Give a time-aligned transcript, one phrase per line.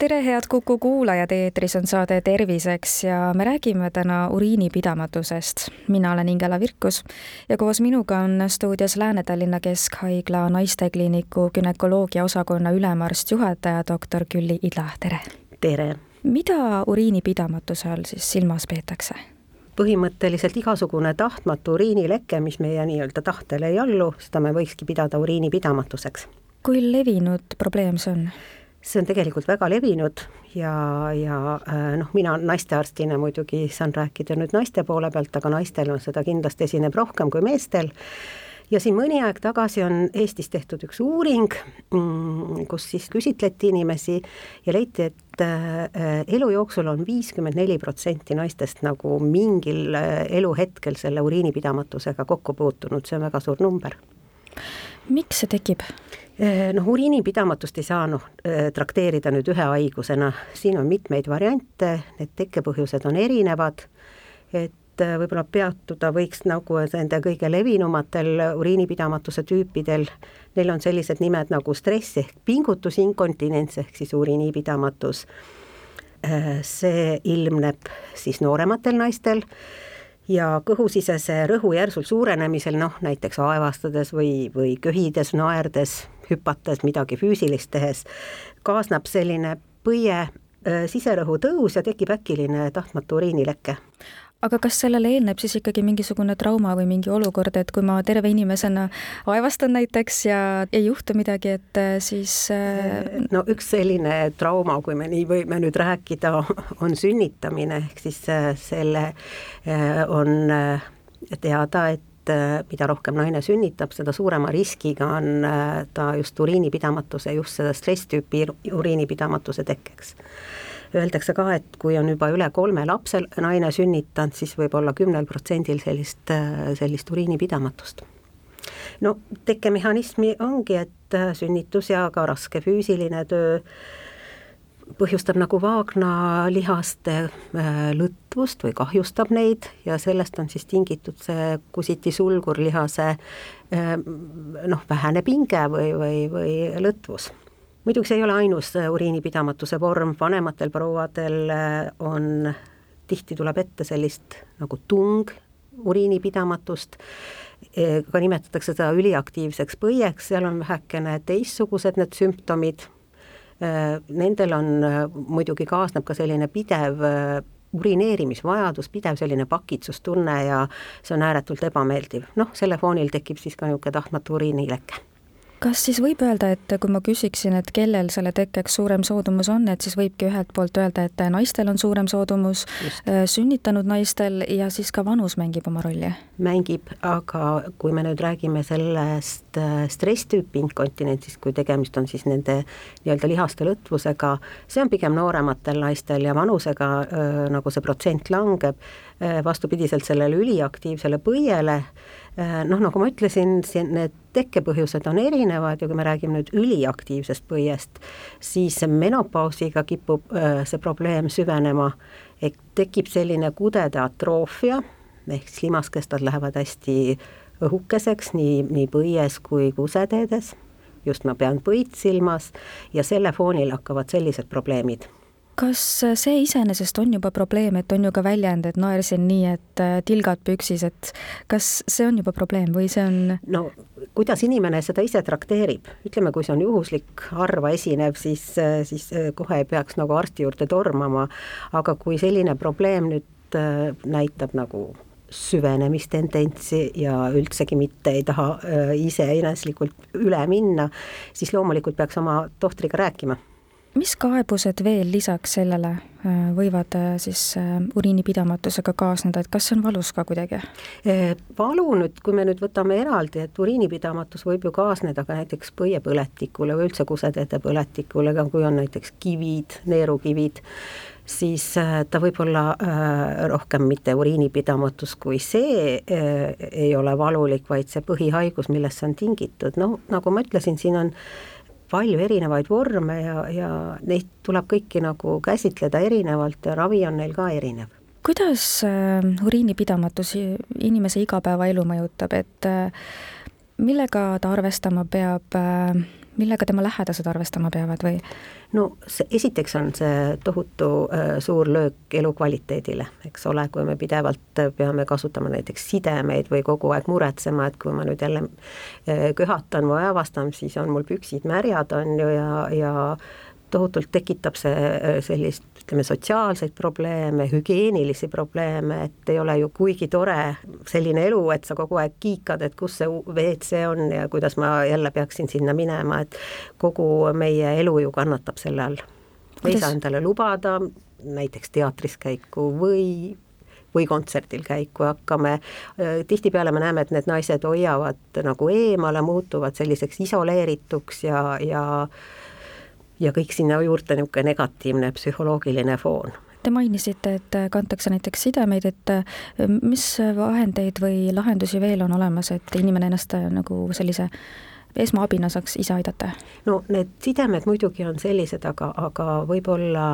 [0.00, 5.68] tere, head Kuku kuulajad, eetris on saade Terviseks ja me räägime täna uriinipidamatusest.
[5.88, 7.04] mina olen Ingela Virkus
[7.48, 14.84] ja koos minuga on stuudios Lääne-Tallinna Keskhaigla naistekliiniku günekoloogia osakonna ülemarst, juhataja doktor Külli Idla,
[15.00, 15.18] tere!
[15.60, 15.96] tere!
[16.22, 19.14] mida uriinipidamatuse all siis silmas peetakse?
[19.80, 26.28] põhimõtteliselt igasugune tahtmatu uriinileke, mis meie nii-öelda tahtele ei allu, seda me võikski pidada uriinipidamatuseks.
[26.62, 28.30] kui levinud probleem see on?
[28.80, 30.22] See on tegelikult väga levinud
[30.56, 30.74] ja,
[31.12, 31.38] ja
[31.68, 36.24] äh, noh, mina naistearstina muidugi saan rääkida nüüd naiste poole pealt, aga naistel on seda
[36.24, 37.90] kindlasti esineb rohkem kui meestel.
[38.70, 41.52] ja siin mõni aeg tagasi on Eestis tehtud üks uuring,
[41.92, 44.20] mm, kus siis küsitleti inimesi
[44.66, 50.96] ja leiti, et äh, elu jooksul on viiskümmend neli protsenti naistest nagu mingil äh, eluhetkel
[50.96, 53.98] selle uriinipidamatusega kokku puutunud, see on väga suur number.
[55.10, 55.84] miks see tekib?
[56.40, 61.90] Eh, noh, uriinipidamatust ei saa noh, eh, trakteerida nüüd ühe haigusena, siin on mitmeid variante,
[62.16, 63.82] need tekkepõhjused on erinevad,
[64.56, 70.06] et eh, võib-olla peatuda võiks nagu nende kõige levinumatel uriinipidamatuse tüüpidel,
[70.56, 75.26] neil on sellised nimed nagu stress ehk pingutusinkontinents ehk siis uriinipidamatus,
[76.68, 79.44] see ilmneb siis noorematel naistel.
[80.28, 87.70] Ja kõhusisese rõhu järsul suurenemisel, noh näiteks aevastades või, või köhides, naerdes, hüpates, midagi füüsilist
[87.74, 88.04] tehes,
[88.62, 90.26] kaasneb selline põie
[90.60, 93.78] siserõhu tõus ja tekib äkiline tahtmatu uriinileke
[94.44, 98.30] aga kas sellele eelneb siis ikkagi mingisugune trauma või mingi olukord, et kui ma terve
[98.32, 98.86] inimesena
[99.28, 100.40] aevastan näiteks ja
[100.72, 102.34] ei juhtu midagi, et siis
[103.32, 106.32] no üks selline trauma, kui me nii võime nüüd rääkida,
[106.84, 108.22] on sünnitamine, ehk siis
[108.64, 109.10] selle
[110.08, 110.48] on
[111.40, 116.38] teada, et et äh, mida rohkem naine sünnitab, seda suurema riskiga on äh, ta just
[116.40, 120.14] uriinipidamatuse, just seda stresstüüpi uriinipidamatuse tekkeks.
[120.94, 125.26] Öeldakse ka, et kui on juba üle kolme lapse naine sünnitanud, siis võib olla kümnel
[125.26, 128.04] protsendil sellist, äh, sellist uriinipidamatust
[129.00, 129.14] no
[129.48, 133.54] tekkemehhanismi ongi, et sünnitus ja ka raske füüsiline töö
[134.98, 142.12] põhjustab nagu vaagnalihaste äh, lõtvust või kahjustab neid ja sellest on siis tingitud see kusiti
[142.14, 147.30] sulgurlihase äh, noh, vähene pinge või, või, või lõtvus.
[147.84, 151.52] muidugi see ei ole ainus äh, uriinipidamatuse vorm, vanematel prouadel
[151.98, 152.50] on,
[153.06, 155.30] tihti tuleb ette sellist nagu tung
[155.80, 156.96] uriinipidamatust,
[158.12, 162.84] ka nimetatakse seda üliaktiivseks põieks, seal on vähekene teistsugused need sümptomid
[163.60, 167.42] nendel on, äh, muidugi kaasneb ka selline pidev äh,
[167.76, 170.64] urineerimisvajadus, pidev selline pakitsustunne ja
[171.02, 175.09] see on ääretult ebameeldiv, noh, selle foonil tekib siis ka niisugune tahtmatu uriinileke
[175.60, 179.66] kas siis võib öelda, et kui ma küsiksin, et kellel selle tekkeks suurem soodumus on,
[179.68, 182.64] et siis võibki ühelt poolt öelda, et naistel on suurem soodumus,
[183.04, 186.12] äh, sünnitanud naistel ja siis ka vanus mängib oma rolli?
[186.40, 192.62] mängib, aga kui me nüüd räägime sellest äh, stresstüüpi inkontinentsist, kui tegemist on siis nende
[193.04, 194.38] nii-öelda lihaste lõtvusega,
[194.70, 198.80] see on pigem noorematel naistel ja vanusega äh, nagu see protsent langeb,
[199.44, 201.74] vastupidiselt sellele üliaktiivsele põiele,
[202.40, 207.46] noh, nagu ma ütlesin, siin need tekkepõhjused on erinevad ja kui me räägime nüüd üliaktiivsest
[207.50, 208.00] põiest,
[208.40, 211.90] siis menopausiga kipub äh, see probleem süvenema,
[212.42, 214.80] et tekib selline kudede atroofia,
[215.28, 216.96] ehk siis limaskestad lähevad hästi
[217.60, 220.54] õhukeseks nii, nii põies kui kuseteedes,
[221.06, 222.52] just ma pean põid silmas,
[222.96, 225.08] ja selle foonil hakkavad sellised probleemid
[225.60, 225.80] kas
[226.22, 229.98] see iseenesest on juba probleem, et on ju ka väljend, et naersin nii, et äh,
[230.06, 231.12] tilgad püksis, et
[231.52, 233.36] kas see on juba probleem või see on?
[233.50, 233.66] no
[234.20, 239.06] kuidas inimene seda ise trakteerib, ütleme, kui see on juhuslik, harva esinev, siis, äh, siis
[239.16, 241.24] äh, kohe ei peaks nagu arsti juurde tormama,
[241.72, 243.28] aga kui selline probleem nüüd
[244.06, 244.92] näitab nagu
[245.34, 248.60] süvenemistendentsi ja üldsegi mitte ei taha
[248.94, 250.86] iseeneslikult üle minna,
[251.34, 253.34] siis loomulikult peaks oma tohtriga rääkima
[253.98, 259.78] mis kaebused veel lisaks sellele äh, võivad äh, siis äh, uriinipidamatusega kaasneda, et kas see
[259.78, 260.60] on valus ka kuidagi?
[261.58, 266.78] valu nüüd, kui me nüüd võtame eraldi, et uriinipidamatus võib ju kaasneda ka näiteks põiepõletikule
[266.78, 270.62] või üldse kuseteede põletikule, ka kui on näiteks kivid, neerukivid,
[271.30, 272.64] siis ta võib olla
[273.50, 279.78] rohkem mitte uriinipidamatus kui see ei ole valulik, vaid see põhihaigus, millest see on tingitud,
[279.80, 281.14] noh, nagu ma ütlesin, siin on
[281.90, 283.70] palju erinevaid vorme ja, ja
[284.06, 287.90] neid tuleb kõiki nagu käsitleda erinevalt ja ravi on neil ka erinev.
[288.26, 290.34] kuidas äh, uriinipidamatus
[290.78, 292.92] inimese igapäevaelu mõjutab, et äh,
[293.78, 296.02] millega ta arvestama peab äh,,
[296.36, 298.20] millega tema lähedased arvestama peavad või?
[298.72, 304.62] no see, esiteks on see tohutu äh, suur löök elukvaliteedile, eks ole, kui me pidevalt
[304.76, 309.90] peame kasutama näiteks sidemeid või kogu aeg muretsema, et kui ma nüüd jälle äh, köhatan
[309.90, 312.94] või avastan, siis on mul püksid märjad, on ju, ja, ja
[313.70, 320.08] tohutult tekitab see äh, sellist, ütleme, sotsiaalseid probleeme, hügieenilisi probleeme, et ei ole ju kuigi
[320.08, 320.38] tore
[320.88, 324.80] selline elu, et sa kogu aeg kiikad, et kus see WC on ja kuidas ma
[324.88, 326.36] jälle peaksin sinna minema, et
[326.78, 329.06] kogu meie elu ju kannatab selle all.
[329.64, 330.78] ei saa endale lubada
[331.24, 333.36] näiteks teatris käiku või
[333.94, 339.74] või kontserdil käiku hakkame, äh, tihtipeale me näeme, et need naised hoiavad nagu eemale, muutuvad
[339.74, 341.82] selliseks isoleerituks ja, ja
[343.20, 346.32] ja kõik sinna juurde niisugune negatiivne psühholoogiline foon.
[346.62, 349.12] Te mainisite, et kantakse näiteks sidemeid, et
[349.80, 350.04] mis
[350.36, 354.28] vahendeid või lahendusi veel on olemas, et inimene ennast nagu sellise
[354.96, 356.30] esmaabina saaks ise aidata?
[356.66, 360.04] no need sidemed muidugi on sellised, aga, aga võib-olla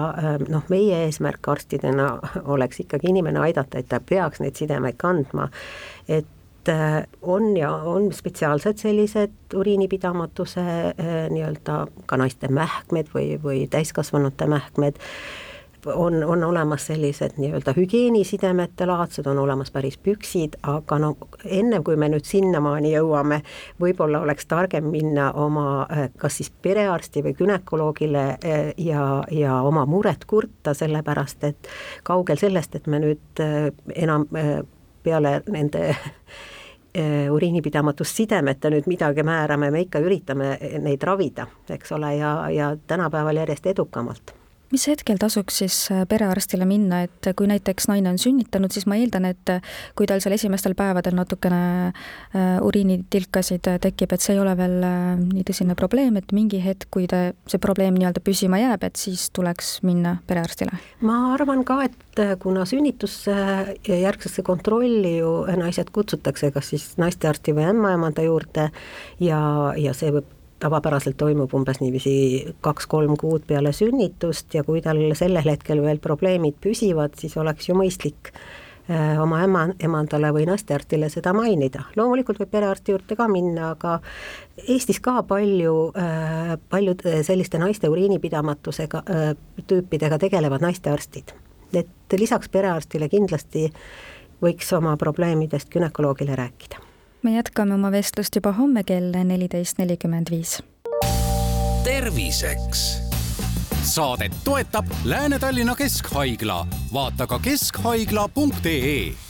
[0.49, 2.11] noh, meie eesmärk arstidena
[2.45, 5.49] oleks ikkagi inimene aidata, et ta peaks neid sidemeid kandma,
[6.09, 6.29] et
[6.69, 10.95] Äh, on ja on spetsiaalsed sellised uriinipidamatuse äh,
[11.31, 14.99] nii-öelda ka naiste mähkmed või, või täiskasvanute mähkmed,
[15.87, 21.13] on, on olemas sellised nii-öelda hügieenisidemete laadsed, on olemas päris püksid, aga no
[21.45, 23.41] enne, kui me nüüd sinnamaani jõuame,
[23.81, 28.27] võib-olla oleks targem minna oma äh, kas siis perearsti või gümnakoloogile
[28.77, 31.71] ja, ja oma muret kurta, sellepärast et
[32.03, 33.47] kaugel sellest, et me nüüd
[33.95, 34.27] enam
[35.07, 35.93] peale nende
[36.97, 43.37] Eh, uriinipidamatussidemete nüüd midagi määrame, me ikka üritame neid ravida, eks ole, ja, ja tänapäeval
[43.43, 44.33] järjest edukamalt
[44.73, 48.99] mis hetkel tasuks siis äh, perearstile minna, et kui näiteks naine on sünnitanud, siis ma
[48.99, 51.61] eeldan, et äh, kui tal seal esimestel päevadel natukene
[51.91, 54.77] äh, uriinitilkasid tekib, et see ei ole veel
[55.23, 59.29] nii tõsine probleem, et mingi hetk, kui ta, see probleem nii-öelda püsima jääb, et siis
[59.37, 60.75] tuleks minna perearstile?
[61.07, 63.35] ma arvan ka, et kuna sünnitusse
[63.87, 68.71] järgsesse kontrolli ju naised kutsutakse kas siis naistearsti või ämmaemanda juurde
[69.23, 69.41] ja,
[69.77, 75.51] ja see võib tavapäraselt toimub umbes niiviisi kaks-kolm kuud peale sünnitust ja kui tal sellel
[75.51, 81.35] hetkel veel probleemid püsivad, siis oleks ju mõistlik äh, oma ema, emandale või naistearstile seda
[81.37, 81.85] mainida.
[81.97, 83.99] loomulikult võib perearsti juurde ka minna, aga
[84.69, 89.31] Eestis ka palju, äh, paljud selliste naiste uriinipidamatusega, äh,
[89.67, 91.35] tüüpidega tegelevad naistearstid.
[91.75, 93.73] et lisaks perearstile kindlasti
[94.41, 96.86] võiks oma probleemidest gümnakoloogile rääkida
[97.27, 100.63] me jätkame oma vestlust juba homme kell neliteist nelikümmend viis.
[101.85, 103.03] terviseks.
[103.83, 109.26] Saadet toetab Lääne-Tallinna Keskhaigla, vaata ka keskhaigla.ee